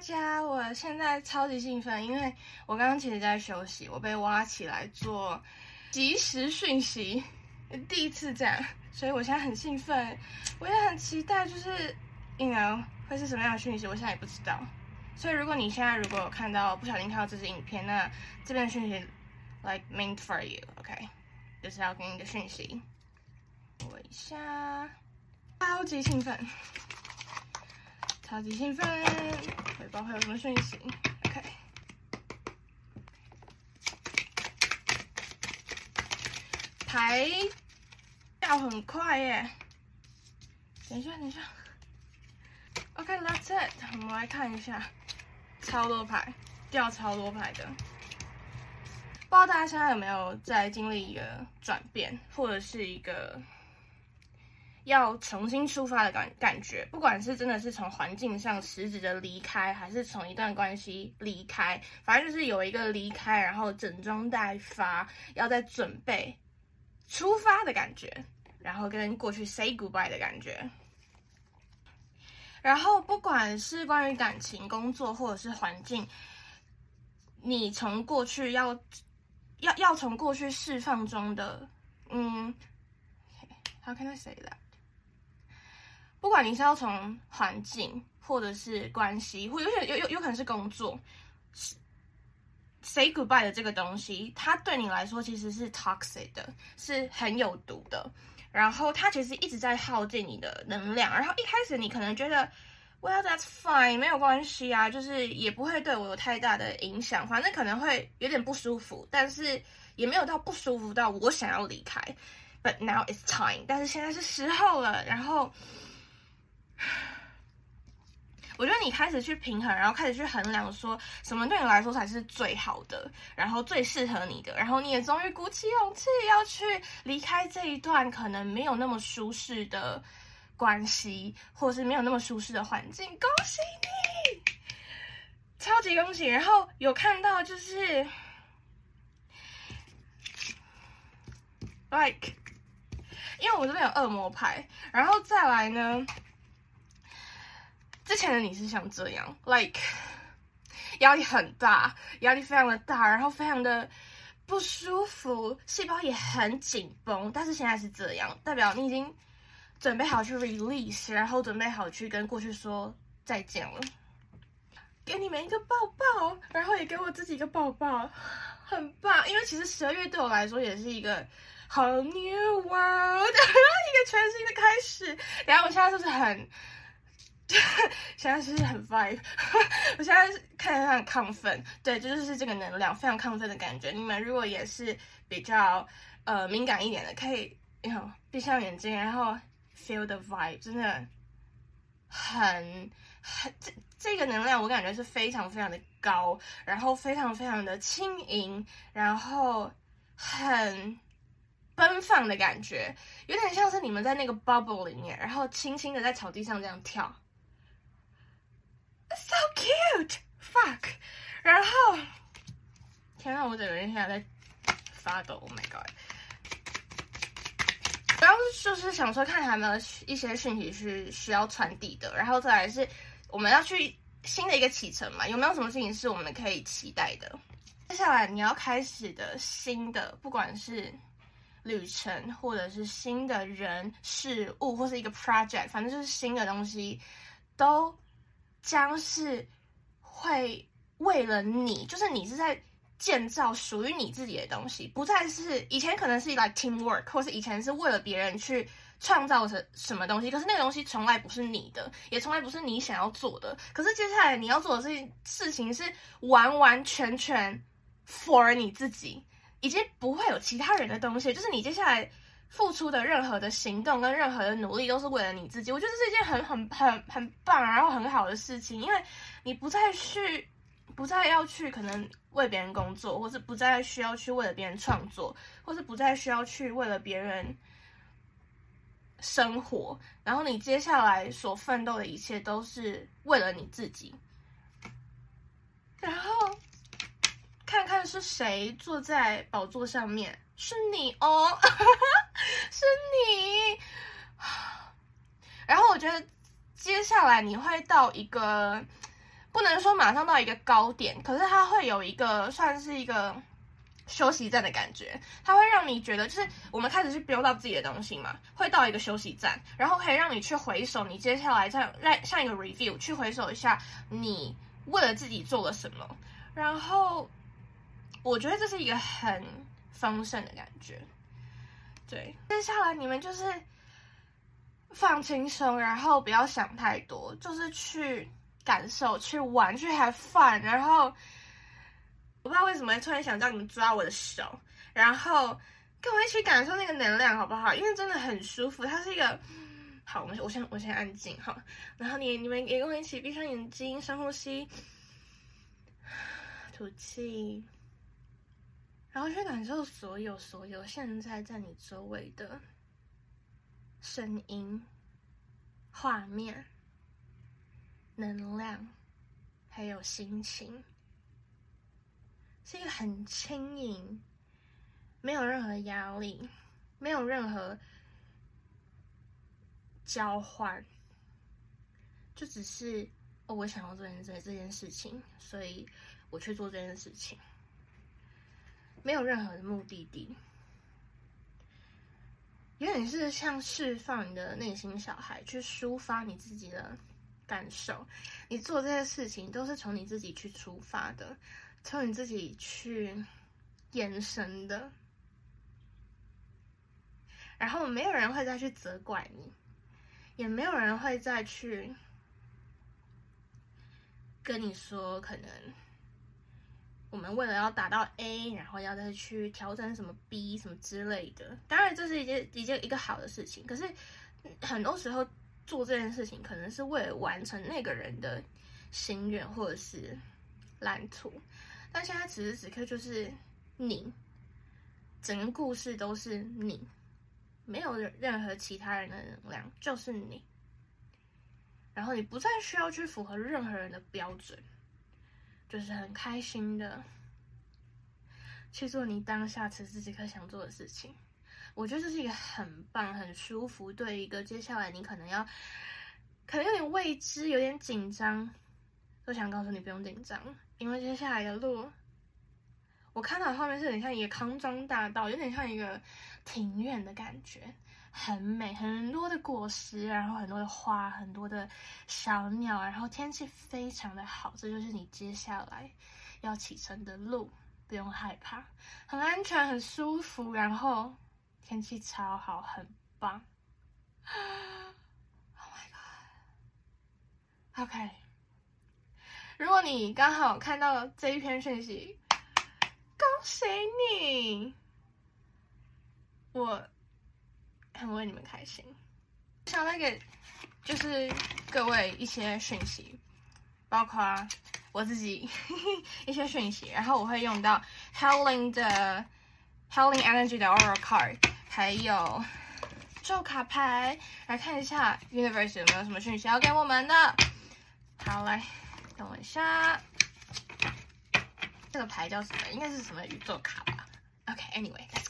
[0.00, 5.38] 大家，我现在超级兴奋，因为我刚刚其实在休息，我被挖起来做
[5.90, 7.22] 即时讯息，
[7.86, 10.18] 第一次这样，所以我现在很兴奋，
[10.58, 11.94] 我也很期待，就是
[12.38, 14.58] ，you know 会是什么样的讯息，我现在也不知道。
[15.14, 18.10] 所以如果你现在如果有看到不小心看到这支影片，那
[18.46, 19.06] 这边的讯息
[19.62, 20.94] like meant for you，OK，
[21.62, 22.80] 就是要给你的讯息。
[23.90, 24.88] 我一下，
[25.60, 26.34] 超级兴奋。
[28.30, 28.86] 超级兴奋，
[29.76, 30.78] 不知道会有什么讯息。
[31.24, 31.42] OK，
[36.86, 37.28] 牌
[38.38, 39.50] 掉很快耶！
[40.88, 41.40] 等一下，等一下。
[42.94, 43.72] OK，That's it。
[43.94, 44.80] 我们来看一下，
[45.60, 46.32] 超多牌，
[46.70, 47.66] 掉超多牌的。
[47.66, 53.42] 不知道大家现在有没有在经历一个转变，或者是一个？
[54.84, 66.36] 要重新出发的感感觉，不管是真的是从环境上实质的离开，还是从一段关系离开，反正就是有一个离开，然后整装待发，要在准备
[67.08, 68.12] 出发的感觉，
[68.58, 70.68] 然后跟过去 say goodbye 的感觉。
[72.62, 76.06] 然后不管是关于感情、工作，或者是环境，
[77.42, 78.78] 你从过去要
[79.60, 81.66] 要要从过去释放中的，
[82.10, 82.54] 嗯
[83.82, 84.56] ，How can I say that？
[86.20, 90.98] 不管你是要从环境，或者是关系，或有些有有有可能是工作
[92.82, 98.10] ，say goodbye 的这个东西，它对你来说其实是 toxic 的，是很有毒的。
[98.52, 101.10] 然后它其实一直在耗尽你的能量。
[101.12, 102.46] 然后一开始你可能觉得
[103.00, 109.60] ，well that's fine，没有关系啊，就是也不会对我有太大的影响，反正可能会有点不舒服，但是
[109.96, 112.00] 也没有到不舒服到我想要离开。
[112.62, 115.50] But now it's time，但是现在是时候了，然后。
[118.58, 126.64] 我觉得你开始去平衡，然后开始去衡量，说什么对你来说才是最好的，然后最适合你的，然后你也终于鼓起勇气要去
[127.04, 130.02] 离开这一段可能没有那么舒适的
[130.58, 133.06] 关系，或是没有那么舒适的环境。
[133.06, 133.60] 恭喜
[134.34, 134.42] 你，
[135.58, 136.26] 超级恭喜！
[136.26, 138.06] 然后有看到就是
[141.88, 142.34] ，like，
[143.40, 146.04] 因为我这边有恶魔牌，然后再来呢。
[148.10, 149.78] 之前的你是像这样，like
[150.98, 153.88] 压力很大，压力非常的大，然后非常的
[154.46, 157.30] 不舒服，细胞也很紧绷。
[157.30, 159.14] 但是现在是这样，代表你已经
[159.78, 162.92] 准备好去 release，然后准备好去跟过去说
[163.24, 163.80] 再见了。
[165.04, 168.10] 给你们一个抱抱，然后也给我自己一个抱抱，
[168.64, 169.30] 很棒。
[169.30, 171.24] 因为其实十二月对我来说也是一个
[171.70, 175.16] whole new world， 一个全新的开始。
[175.46, 176.48] 然后我现在是不是很？
[178.16, 179.18] 现在是很 vibe，
[179.98, 180.26] 我现在
[180.58, 183.90] 看起来很亢奋，对，这就是这个能量，非常亢奋的感觉。
[183.90, 184.96] 你们如果也是
[185.28, 185.86] 比较
[186.24, 187.56] 呃敏感一点的，可以，
[187.94, 189.36] 后闭上眼睛，然后
[189.76, 191.04] feel the vibe，真的
[192.08, 192.90] 很
[193.22, 199.70] 很这这个能量，我感觉是非常非常的高，然后非常非常的轻盈，然后
[200.14, 200.98] 很
[201.74, 202.94] 奔放的感觉，
[203.26, 207.10] 有点像是你们在那个 bubble 里面，然后轻轻的在草地上这样跳。
[209.16, 210.88] So cute, fuck！
[211.42, 211.98] 然后，
[213.18, 214.24] 天啊，我整个人现在在
[214.92, 215.34] 发抖。
[215.36, 215.88] Oh my god！
[218.20, 219.74] 然后就是想说，看还有没有
[220.06, 222.14] 一些讯息是需要传递的。
[222.16, 222.86] 然后再来是，
[223.28, 225.26] 我们要去新的一个启程嘛？
[225.26, 227.38] 有没有什么事情是我们可以期待的？
[227.88, 230.92] 接下来你要开始的新的，不管是
[231.62, 237.00] 旅程，或者是新的人事物，或是一个 project，反正就是新的东西，
[237.56, 237.94] 都。
[238.62, 239.46] 将是
[240.00, 242.60] 会为了你，就是你是在
[242.98, 248.68] 建造属于你自己的东西，不再是以前可能是 like teamwork，或是以前是为了别人去
[249.00, 253.56] 创造什什么东西，可是那个东西从来不是你的，也从来不是你想要做的。
[253.72, 255.84] 可是接下来你要做的这件事情是
[256.20, 257.62] 完完全全
[258.06, 259.24] for 你自己，
[259.60, 262.10] 已经不会有其他人的东西，就是你接下来。
[262.50, 269.02] 付出的任何的行动跟任何的努力都是为了你自己，我觉得这是一件很很很很棒，然后很好的事情，因为
[269.44, 270.46] 你不再去，
[270.96, 277.56] 不再要去可能为别人工作，或是不再需要去为了别人创作，或是不再需要去为了别人
[279.20, 284.12] 生活，然后你接下来所奋斗的一切都是为了你自己，
[286.00, 286.30] 然后
[287.64, 290.36] 看看是谁坐在宝座上面。
[290.62, 291.48] 是你哦，
[292.70, 292.84] 是
[293.14, 293.80] 你。
[295.66, 296.22] 然后我觉得
[296.74, 298.84] 接下来你会到一个
[299.52, 303.34] 不能说马上到一个高点，可是它会有一个算是一个
[304.06, 313.80] 休息站的感觉，它会让你觉得就是我们开始去 build 到自己的东西嘛，会到一个休息站，然后可以让你去回首你接下来再来像一个 review 去回首一下
[314.10, 314.54] 你
[314.84, 316.06] 为了自己做了什么，
[316.54, 317.30] 然后
[318.22, 319.42] 我觉得这是一个很
[319.92, 321.00] 丰盛的感觉。
[322.08, 323.44] 对，接下来你们就是
[324.90, 328.28] 放轻松，然后不要想太多，就是去
[328.64, 330.60] 感受、去玩、去 have fun。
[330.60, 331.04] 然后
[332.42, 334.60] 我不知道为什么突然想叫你们抓我的手，
[334.92, 335.56] 然后
[336.00, 337.72] 跟我一起感受那个能量，好不好？
[337.74, 339.38] 因为真的很舒服，它是一个
[340.04, 340.22] 好。
[340.22, 341.62] 我们我先我先安静哈，
[341.96, 344.68] 然后你你们也跟我一起闭上眼睛，深呼吸，
[346.76, 347.62] 吐气。
[349.20, 352.58] 然后去感受所有所有现在在你周围的
[354.00, 354.82] 声音、
[355.90, 356.64] 画面、
[358.16, 358.88] 能量，
[359.68, 360.82] 还有心情，
[362.64, 364.18] 是一个很轻盈，
[365.20, 366.48] 没有任何压力，
[366.98, 367.78] 没有任何
[370.06, 370.82] 交换，
[372.34, 373.06] 就只是
[373.48, 375.86] 哦，我想要做这这件事情，所以
[376.30, 377.38] 我去做这件事情。
[379.02, 380.36] 没有任何的目的地，
[382.78, 386.96] 有点是像释放你的内心小孩，去抒发你自己的
[387.46, 388.06] 感受。
[388.48, 391.36] 你做这些事情都是从你自己去出发的，
[391.82, 393.24] 从你自己去
[393.92, 394.90] 延伸的。
[397.58, 399.52] 然后没有人会再去责怪你，
[400.36, 401.94] 也没有人会再去
[404.42, 405.50] 跟你说可能。
[407.10, 413.66] 我们为了要达到 A，然后要再去调整什么 B 什么之类的，当然这是一件一件一个好的事情。
[413.66, 413.84] 可是
[414.62, 415.26] 很多时候
[415.66, 418.42] 做这件事情，可能是为了完成那个人的
[418.92, 420.16] 心愿或者是
[420.78, 421.32] 蓝图。
[421.90, 423.28] 但现在此时此刻就是
[423.76, 424.12] 你，
[425.20, 426.86] 整个故事都是你，
[427.64, 430.40] 没有任何其他人的能量，就是你。
[431.92, 434.56] 然后你不再需要去符合任何人的标准。
[435.70, 437.02] 就是很开心的
[438.72, 441.14] 去做你当下此时此刻想做的事情，
[441.74, 443.92] 我觉得这是一个很棒、很舒服。
[443.92, 445.46] 对一个接下来你可能要，
[446.44, 448.50] 可能有点未知、有点紧张，
[449.24, 450.42] 都想告诉你不用紧张，
[450.78, 451.88] 因为接下来的路，
[453.12, 456.00] 我看到的画面是很像一个康庄大道，有点像一个
[456.44, 457.72] 庭院的感觉。
[458.12, 461.68] 很美，很多的果实，然后很多的花，很多的
[462.06, 465.90] 小鸟，然后天气非常的好，这就是你接下来
[466.40, 467.50] 要启程的路，
[467.86, 468.64] 不用害怕，
[469.06, 471.14] 很安全，很舒服，然后
[471.64, 472.86] 天气超好，很
[473.18, 473.40] 棒。
[475.56, 475.86] Oh my
[477.76, 477.88] god.
[477.88, 478.10] OK，
[479.56, 483.64] 如果你刚好看到这一篇讯息，恭喜
[484.18, 484.74] 你，
[486.52, 486.84] 我。
[488.00, 488.82] 很为你们开心，
[489.66, 490.18] 想再给
[490.82, 491.30] 就是
[491.70, 493.20] 各位一些讯息，
[493.90, 494.34] 包括
[494.90, 495.46] 我自己
[496.26, 497.80] 一些讯息，然后我会用到
[498.16, 499.22] Helen 的
[499.92, 501.36] Helen Energy 的 Aura Card，
[501.68, 502.42] 还有
[503.22, 507.14] 咒卡牌，来看一下 Universe 有没有什么讯息要给我们的。
[508.24, 508.62] 好，来
[509.14, 510.00] 等我一下，
[511.92, 512.70] 这个牌叫什么？
[512.72, 514.06] 应该是什么宇宙卡吧
[514.46, 515.29] ？OK，Anyway，Let's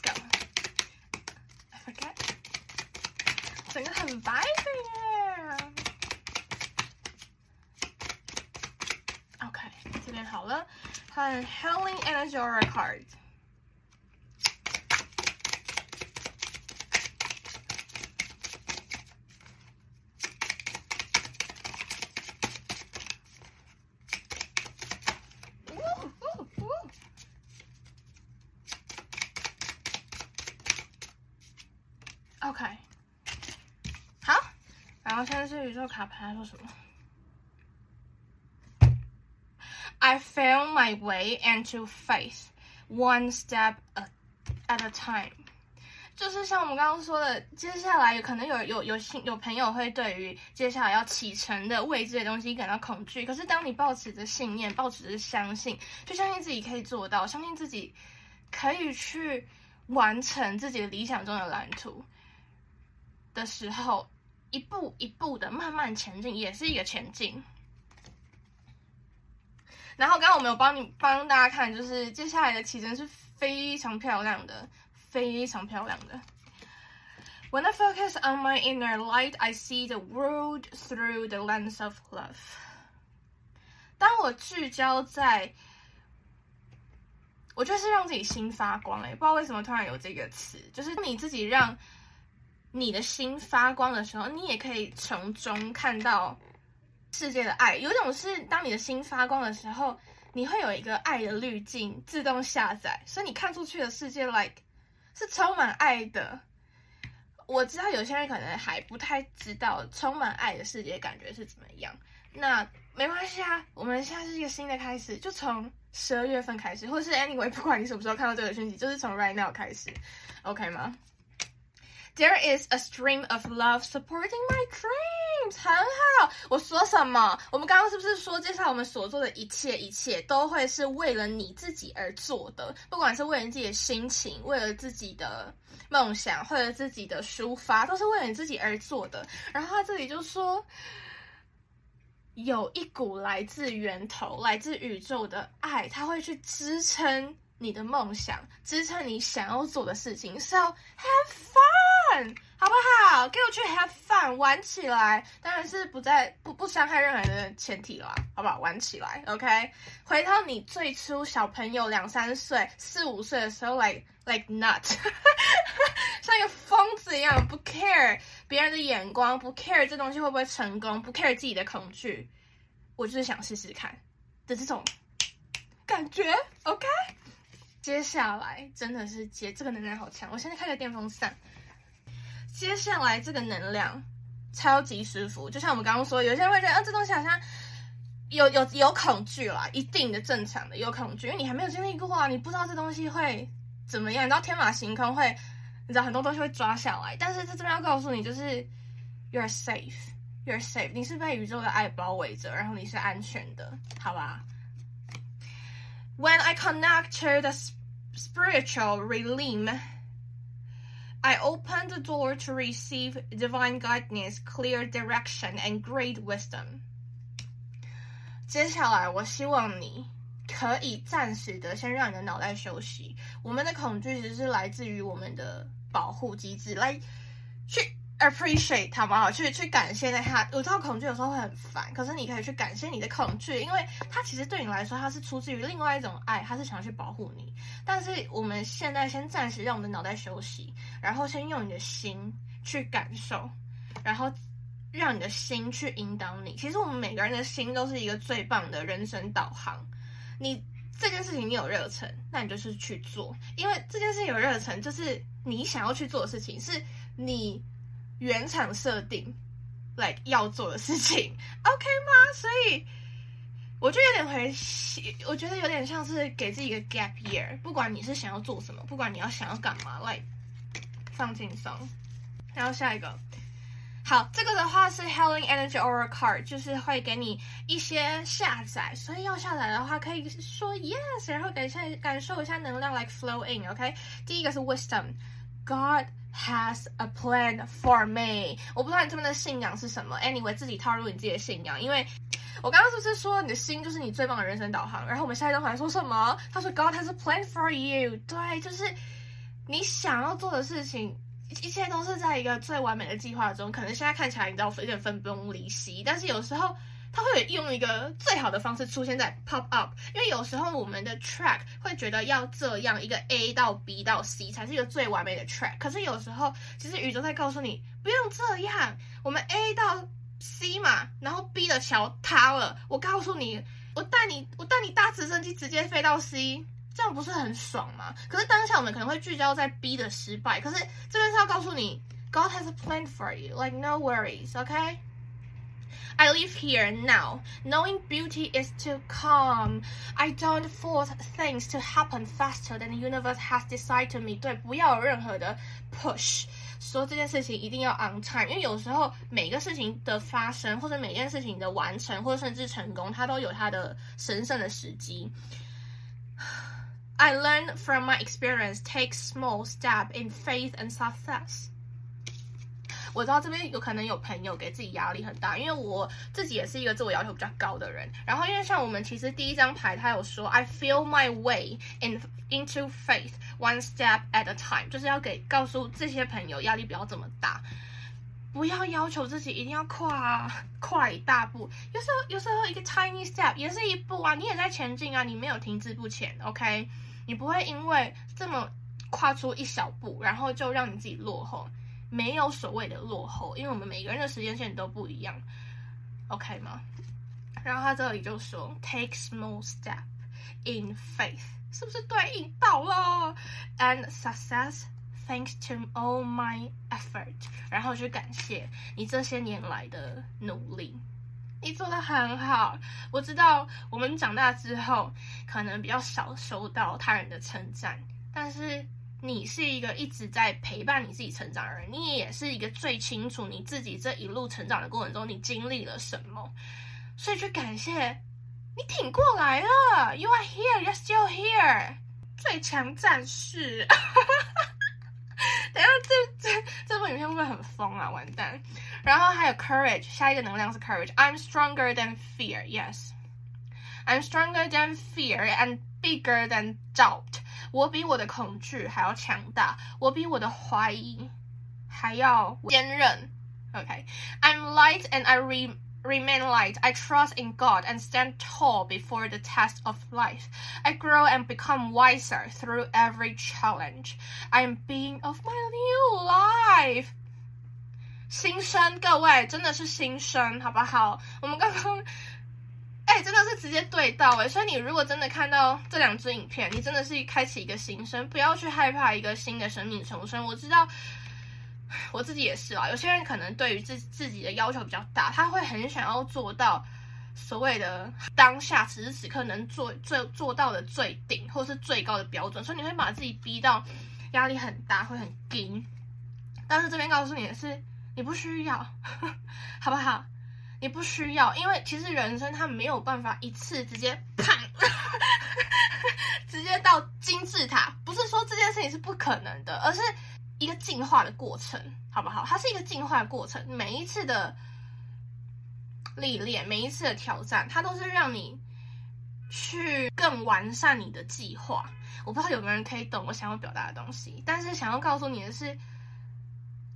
[3.70, 5.72] 整个很白的耶。
[9.46, 9.60] OK，
[10.04, 10.66] 这边好了，
[11.12, 13.04] 看 Healing Energy Aura Card。
[35.41, 36.69] 然后现在是宇宙卡牌说什么
[39.97, 42.43] ？I found my way into faith,
[42.87, 45.31] one step at a time。
[46.15, 53.25] 就是像我们刚刚说的，接下来可能有有有新有朋友会对于接下来要启程的未知的东西感到恐惧。
[53.25, 57.91] 可是当你抱持着信念，抱持着相信，就相信自己可以做到，相信自己
[58.51, 59.47] 可以去
[59.87, 62.05] 完成自己理想中的蓝图
[63.33, 64.07] 的时候。
[64.51, 67.41] 一步一步的慢慢前进，也是一个前进。
[69.97, 76.19] 然后刚刚我们有帮你帮大家看，就是接下来的起程是非常漂亮的，非常漂亮的。
[77.51, 82.37] When I focus on my inner light, I see the world through the lens of love.
[83.97, 85.53] 当我聚焦在，
[87.53, 89.01] 我觉得是让自己心发光。
[89.01, 91.77] 哎，不知道为什么突然有这个词，就是你自己让
[92.71, 96.37] 你的心发光的时候，你也可以从中看到
[97.11, 97.75] 世界的爱。
[97.77, 99.99] 有一种是，当你的心发光的时候，
[100.33, 104.55] 你会有一个爱的滤镜自动下载，所以你看出去的世界，like
[105.13, 106.39] 是充满爱的。
[107.47, 111.93] 我知道有些人可能还不太知道充满爱的世界感觉是怎么样。
[112.33, 119.89] 那没关系啊，我们现在是一个新的开始，就从十二月份开始，或是 anyway，不管你什么时候看到这个讯息，就是从 right now 开始
[120.43, 120.95] ，OK 吗
[122.15, 126.31] ？There is a stream of love supporting my dreams，很好。
[126.49, 127.37] 我说什么？
[127.51, 132.75] 我们刚刚是不是说，介绍我们所做的一切，一切都会是为了你自己而做的？
[132.89, 135.53] 不管是为了自己的心情，为了自己的。
[135.89, 139.27] 梦想或者自己的抒发，都是为了你自己而做的。
[139.51, 140.65] 然后他这里就说，
[142.35, 150.39] 有一股来自源头、来自宇宙的爱，它会去支撑你的梦想，支撑你想要做的事情。
[150.39, 151.80] So have fun，
[152.57, 152.73] 好不
[153.09, 153.27] 好？
[153.29, 155.25] 给我去 have fun，玩起来。
[155.41, 158.59] 当然是不在不不伤害任何人的前提啦，好不好？
[158.59, 159.71] 玩起来，OK。
[160.03, 164.03] 回到你最初小朋友两三岁、四五岁的时候，like。
[164.23, 164.83] Like nut，
[166.21, 172.29] 像一个疯子一样，不 care 别人的眼光，不 care 这东西会不会成功，不 care 自己的恐惧，
[172.95, 173.91] 我就是想试试看
[174.45, 174.85] 的这种
[175.87, 176.31] 感觉。
[176.63, 176.85] OK，
[177.81, 181.35] 接下来真的是接这个能量好强，我现在开个电风扇。
[182.51, 184.01] 接下来这个能量
[184.53, 187.39] 超级舒服，就像我们刚刚说，有些人会觉得啊，这东西好像
[188.29, 193.49] 有有有恐惧啦，一定的正常的有恐惧，因为你还没有经历过啊，你不知道这东西会。
[193.87, 194.23] 怎么样？
[194.23, 195.35] 你知道天马行空会，
[195.85, 198.65] 你知道很多东西会抓下来，但是这边要告诉你，就是
[199.33, 204.45] you're safe，you're safe，你是被宇宙的爱包围着，然后你是安全的，好吧
[206.17, 207.51] ？When I connect to the
[208.15, 209.77] spiritual realm,
[211.21, 216.81] I open the door to receive divine guidance, clear direction, and great wisdom.
[218.47, 220.05] 接下来，我希望你。
[220.53, 223.15] 可以暂时的先让你的脑袋休息。
[223.41, 226.99] 我们的恐惧其实是来自于我们的保护机制，来
[227.69, 230.47] 去 appreciate 它嘛，去去感谢那他。
[230.51, 237.53] 我知道恐惧有时候会很烦，可是你可以去感谢你的恐惧，因为它其实对你来说，它是出自于另外一种爱，它是想要去保护你。
[237.83, 242.31] 但是我们现在先暂时让我们的脑袋休息，然后先用你的心
[242.63, 243.49] 去感受，
[244.03, 244.31] 然后
[244.91, 246.55] 让你的心去引导你。
[246.55, 249.85] 其实我们每个人的心都是一个最棒的人生导航。
[250.39, 250.63] 你
[250.99, 256.83] 这件事情你有热忱，那你就是去做，因为这件事情有热忱，就是你想要去做的事情，是
[257.15, 257.63] 你
[258.21, 259.33] 原厂设定
[259.97, 262.33] ，like 要做的事情，OK 吗？
[262.35, 262.85] 所以
[263.79, 264.55] 我就有点回，
[265.27, 270.21] 我觉得有点像是给自己一个 gap year，不管你是想要做什么，不管你要想要干嘛，like
[271.11, 271.71] 放轻松。
[272.53, 273.17] 然后下一个。
[274.03, 283.95] 好，这个的话是 Healing Energy Aura Card，就是会给你一些下载，所以要下载的话可以说 Yes，然后感受感受一下能量 like flow in，OK？
[284.27, 285.05] 第一个是 wisdom
[285.65, 288.57] God has a plan for me。
[288.73, 292.05] 我不知道你这边的信仰是什么，Anyway，自己套入你自己的信仰，因为
[292.61, 295.05] 我刚刚是不是说你的心就是你最棒的人生导航？
[295.07, 296.37] 然后我们下一段还说什么？
[296.51, 298.83] 他说 God has a plan for you，对，就是
[299.67, 301.15] 你想要做的事情。
[301.61, 306.73] 一切都是在一个最完美的计划中，可能现在看起来你知道有点分崩离析，但是有时候
[307.11, 320.07] 它会用一个最好的方式出现在 pop up，因为有时候我们的 track 会觉得要这样一个 A 到 B 到 C 才是一个最完美的 track，可是有时候其实宇宙在告诉你不用这样，我们 A 到
[320.39, 323.63] C 嘛，然后 B 的桥塌了，我告诉你，
[323.95, 326.63] 我带你我带你搭直升机直接飞到 C。
[326.93, 328.13] 这样不是很爽吗？
[328.27, 330.75] 可是当下我们可能会聚焦在 B 的失败，可是
[331.09, 332.01] 这边是要告诉你
[332.33, 334.97] ，God has a plan for you, like no worries, okay?
[336.18, 339.82] I live here now, knowing beauty is to come.
[340.14, 344.36] I don't force things to happen faster than the universe has decided me.
[344.40, 345.58] 对，不要有任何的
[345.92, 346.46] push，
[346.80, 355.30] 说这件事情一定要 on time，因为有时候每个事情的发生，或者每件事情的完成，或者甚至成功，它都有它的神圣的时机。
[357.18, 361.68] I learn from my experience, take small step in faith and success.
[363.13, 368.09] 我知道这边有可能有朋友给自己压力很大，因为我自己也是一个自我要求比较高的人。
[368.25, 377.61] 然后因为像我们其实第一张牌他有说，I feel my way in into faith one step at a time，就是要给告诉这些朋友压力不要这么大。
[378.53, 380.51] 不要要求自己一定要跨
[380.81, 386.89] 跨一大步，有时候有时候一个 tiny step 也是一步啊，你也在前进啊，你没有停滞不前，OK？
[387.27, 388.69] 你不会因为这么
[389.09, 391.65] 跨出一小步，然后就让你自己落后，
[392.11, 395.41] 没有所谓的落后，因为我们每个人的时间线都不一样
[396.27, 396.81] ，OK 吗？
[397.63, 400.03] 然后他这里就说，take small step
[400.65, 401.39] in faith，
[401.71, 403.33] 是不是对应到了
[403.77, 404.83] ？And success
[405.25, 407.33] thanks to all my effort，
[407.69, 410.99] 然后去感谢你这些年来的努力，
[411.61, 412.77] 你做的很好。
[413.11, 415.13] 我知道我们长大之后
[415.47, 418.03] 可能比较少收到他人的称赞，
[418.33, 418.85] 但是
[419.21, 426.51] 你是一个一直在陪伴你自己成长的人，你也是一个最清楚你自己这一路成长的过程中你经历了什么。
[427.15, 428.19] 所以去感谢
[428.75, 431.97] 你挺过来了，You are here, you're still here，
[432.37, 433.87] 最强战士。
[435.73, 438.09] 等下这这这部影片会不会很疯啊？
[438.09, 438.61] 完蛋！
[439.03, 441.13] 然后还有 courage，下一个能量是 courage。
[441.15, 442.65] I'm stronger than fear.
[442.65, 443.09] Yes,
[444.05, 447.40] I'm stronger than fear and bigger than doubt。
[447.70, 451.30] 我比我的恐惧还要强大，我比我的怀疑
[451.88, 453.30] 还要坚韧。
[453.72, 456.76] OK，I'm light and I re remain light.
[456.80, 460.44] I trust in God and stand tall before the test of life.
[460.82, 464.16] I grow and become wiser through every challenge.
[464.50, 467.08] I am being of my new life.
[468.28, 471.20] 新生，各位真的是新生，好不好？
[471.42, 472.02] 我们刚刚，
[473.13, 474.47] 哎，真的是直接对到哎。
[474.47, 480.45] 所以你如果真的看到这两支影片，你真的是开启一个新生，不要去害怕一个新的生命重生。
[480.45, 480.87] 我知道。
[482.13, 486.81] 我自己也是啊，有些人可能对于自自己的要求比较大，他会很想要做到
[487.35, 493.83] 所谓的当下此时此刻能做最做到的最顶或是最高的标准，所以你会把自己逼到
[494.31, 495.85] 压力很大，会很紧。
[496.65, 497.83] 但是这边告诉你的是，
[498.15, 498.77] 你不需要，
[499.81, 500.23] 好不好？
[500.81, 504.53] 你不需要，因为其实人生它没有办法一次直接啪，
[506.49, 510.01] 直接到金字塔，不是说这件事情是不可能的，而是。
[510.61, 512.45] 一个进化的过程，好不好？
[512.45, 513.65] 它是一个进化的过程。
[513.67, 514.55] 每一次的
[516.15, 518.55] 历练，每一次的挑战，它都是让你
[519.49, 521.89] 去更完善你的计划。
[522.27, 525.75] 我不知道有没有人可以懂我想要表达的东西，但是想要告诉你的是，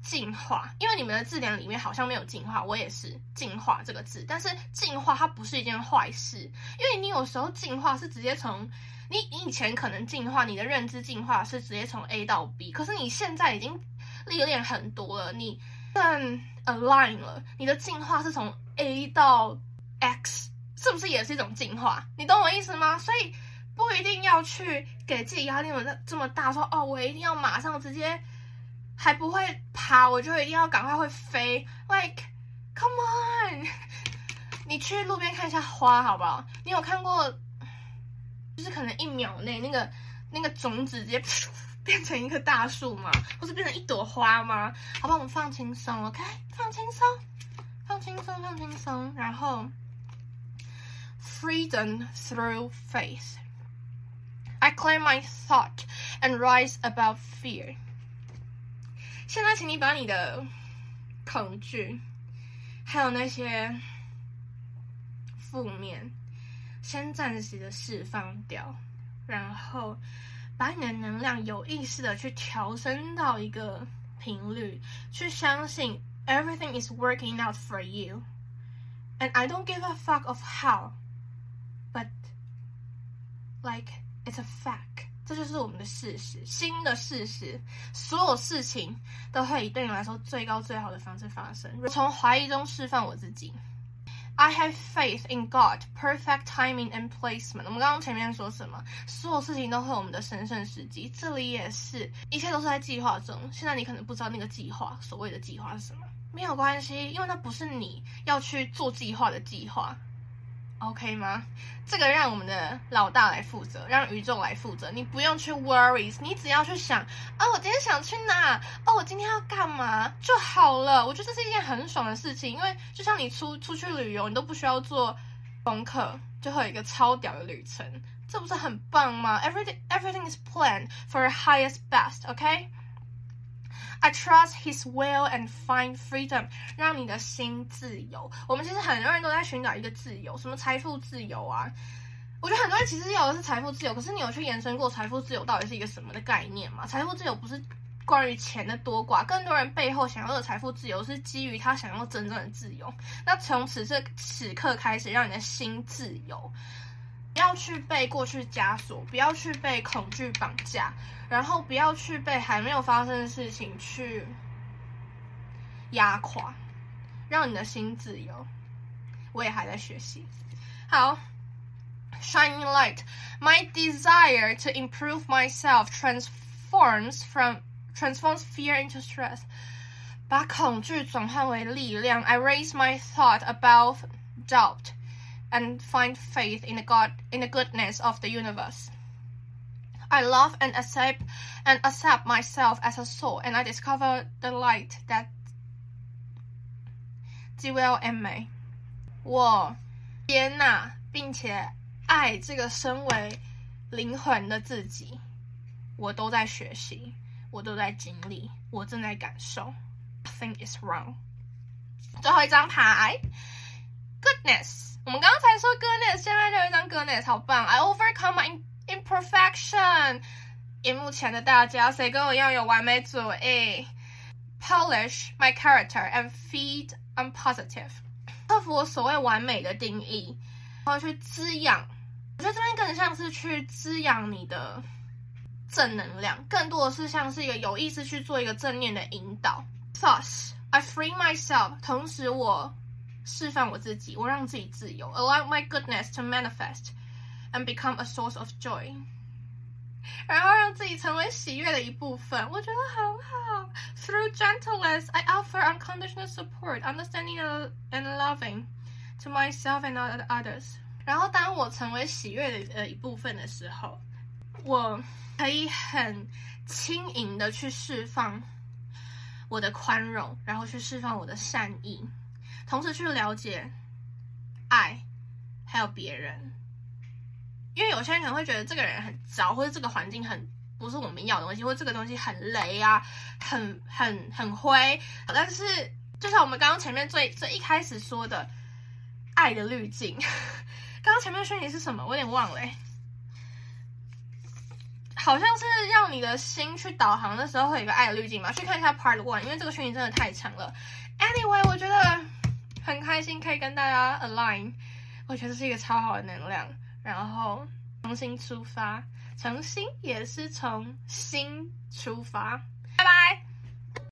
[0.06, 0.74] 进化。
[0.80, 4.24] 因为你们的字典里面好像没有进化，我也是进化这个字。
[4.26, 8.70] 但是进化它不是一件坏事，因为你有时候进化是直接从。
[9.08, 13.80] 你你以前可能进化，你的认知进化是直接从 A 到 B，可是你现在已经
[14.26, 15.62] 历练很多了，你
[15.94, 19.56] 更 align 了，你的进化是从 A 到
[20.00, 22.04] X，是不是也是一种进化？
[22.18, 22.98] 你懂我意思吗？
[22.98, 23.32] 所以
[23.76, 28.20] 不一定要去给自己压力有这这么大，说哦，我一定要马上直接
[28.96, 32.24] 还不会爬，我就一定要赶快会飞，like
[32.76, 32.96] come
[33.52, 33.68] on，
[34.66, 36.44] 你去路边看一下花好不好？
[36.64, 37.32] 你有看过？
[38.58, 39.92] 就是可能一秒内那个
[40.32, 41.22] 那个种子直接
[41.84, 43.12] 变成一棵大树吗？
[43.40, 44.74] 或是变成一朵花吗？
[45.02, 47.06] 好吧，我们放轻松，OK，放轻松，
[47.86, 49.14] 放轻松，放轻松。
[49.16, 49.66] 然后
[51.22, 53.36] ，freedom through faith。
[54.60, 55.84] I claim my thought
[56.22, 57.76] and rise above fear。
[59.28, 60.46] 现在，请你把你的
[61.26, 62.00] 恐惧，
[62.84, 63.74] 还有那些
[65.38, 66.12] 负面。
[66.82, 68.76] 先暂时的释放掉，
[69.26, 69.98] 然后
[70.56, 73.86] 把你的能量有意识的去调升到一个
[74.20, 74.80] 频率，
[75.12, 78.22] 去相信 everything is working out for you。
[79.18, 80.92] And I don't give a fuck of how,
[81.92, 82.10] but
[83.64, 83.92] like
[84.26, 85.08] it's a fact。
[85.26, 87.60] 这就是我们的事实，新的事实，
[87.94, 88.96] 所有事情
[89.32, 91.72] 都会以对你来说最高最好的方式发生。
[91.88, 93.52] 从怀疑中释放我自己。
[94.38, 97.64] I have faith in God, perfect timing and placement。
[97.64, 98.84] 我们刚刚前面说什么？
[99.08, 103.40] 所有事情都会我们的神圣时机，这里也是，一切都是在计划中。
[103.54, 106.06] 现在你可能不知道那个计划，所谓的计划是什么？
[106.34, 109.96] 没有关系，因为那不是你要去做计划的计划。
[110.90, 111.44] OK 吗？
[111.88, 114.90] 这个让我们的老大来负责，让宇宙来负责。
[114.92, 117.00] 你不用去 worries，你只要去想
[117.38, 118.60] 啊，我今天想去哪？
[118.86, 121.06] 哦，我今天要干嘛就好了。
[121.06, 125.16] 我觉得这是一件很爽的事情，因为就像你出出去旅游，你都不需要做
[125.64, 127.86] 功课，就会有一个超屌的旅程，
[128.28, 132.28] 这不是很棒吗？Everything everything is planned for highest best.
[132.28, 132.70] OK。
[134.06, 138.30] I trust His will and find freedom，让你的心自由。
[138.48, 141.66] 我们其实很多人都在寻找一个自由，什么财富自由啊？
[142.40, 146.86] 我觉得很多人其实要的是财富自由，可是你有去延伸过财富自由到底是一个什么的概念吗？
[146.86, 147.60] 财富自由不是
[148.06, 152.94] 关于钱的多寡，更多人背后想要的财富自由是基于他想要真正的自由。
[153.26, 156.54] 那从此这此刻开始，让你的心自由，
[157.36, 160.94] 不要去被过去枷锁，不要去被恐惧绑架，
[161.28, 164.26] 然后不要去被还没有发生的事情去
[165.92, 166.54] 压垮，
[167.28, 168.48] 让你的心自由。
[169.34, 170.26] 我也还在学习。
[170.88, 171.20] 好
[172.22, 173.00] ，shining light.
[173.42, 177.58] My desire to improve myself transforms from
[177.94, 179.42] transforms fear into stress.
[180.30, 182.22] 把恐惧转换为力量。
[182.24, 183.98] I raise my thought above
[184.48, 184.94] doubt
[185.51, 188.91] and find faith in the God in the goodness of the universe.
[190.11, 191.23] I love and accept
[191.65, 195.27] and accept myself as a soul, and I discover the light that
[197.63, 198.49] dwell in me.
[199.23, 199.77] 我
[200.27, 201.71] 接纳并且
[202.07, 203.39] 爱这个身为
[203.91, 205.21] 灵魂的自己，
[205.97, 207.15] 我都在学习，
[207.51, 209.73] 我都在经历，我正在感受。
[210.25, 211.15] Nothing is wrong。
[212.21, 213.21] 最后一张牌，
[214.21, 214.94] Goodness。
[215.06, 220.24] 我们刚才说 Goodness，现在就有一张 Goodness，好棒！I overcome my imperfection。
[220.82, 223.88] 荧幕前的大家，谁跟我一样有完美主义
[224.60, 227.92] ？Polish my character and feed on positive。
[228.48, 230.36] 克服我所谓完美的定义，
[230.86, 231.88] 然后去滋养。
[232.40, 234.82] 我觉得这边更像是去滋养你的
[235.72, 239.64] 正能量，更多的是像是一个有意识去做一个正念的引导。
[240.02, 242.74] Thus, I free myself，同时我
[243.26, 246.92] 释放我自己，我让自己自由，allow my goodness to manifest
[247.52, 248.96] and become a source of joy，
[250.28, 252.48] 然后让自己成为喜悦的一部分。
[252.52, 253.70] 我觉得很好。
[253.98, 257.40] Through gentleness, I offer unconditional support, understanding
[257.92, 258.66] and loving
[259.24, 260.76] to myself and others.
[261.06, 264.00] 然后，当我成为喜悦的呃一部分的时候，
[264.64, 265.02] 我
[265.38, 266.28] 可以很
[266.68, 268.42] 轻盈的去释放
[269.50, 272.04] 我的宽容，然后去释放我的善意，
[272.68, 273.72] 同时去了解
[274.70, 275.02] 爱
[275.66, 276.54] 还有别人。
[277.74, 280.48] 因为有些人可能会觉得这个人很糟，或者这个环境很。
[280.78, 283.02] 不是我们要的东西，或者这个东西很雷啊，
[283.40, 285.00] 很很很灰。
[285.26, 285.64] 但是，
[286.20, 288.50] 就像我们刚刚前面最最一开始说的，
[289.36, 290.18] 爱的滤镜。
[291.02, 292.06] 刚刚前面的讯息是什么？
[292.06, 292.60] 我有点忘了。
[295.16, 298.52] 好像是让你的心去导航的时候会有一个爱的滤镜嘛？
[298.52, 300.74] 去看一下 Part One，因为这个讯息真的太长了。
[301.18, 302.22] Anyway，我觉得
[302.86, 304.72] 很开心可以跟大家 align，
[305.26, 306.68] 我觉得这是一个超好的能量，
[307.02, 307.66] 然后
[308.04, 309.04] 重新出发。
[309.38, 312.58] 重新也是从新出发，
[312.96, 313.45] 拜拜。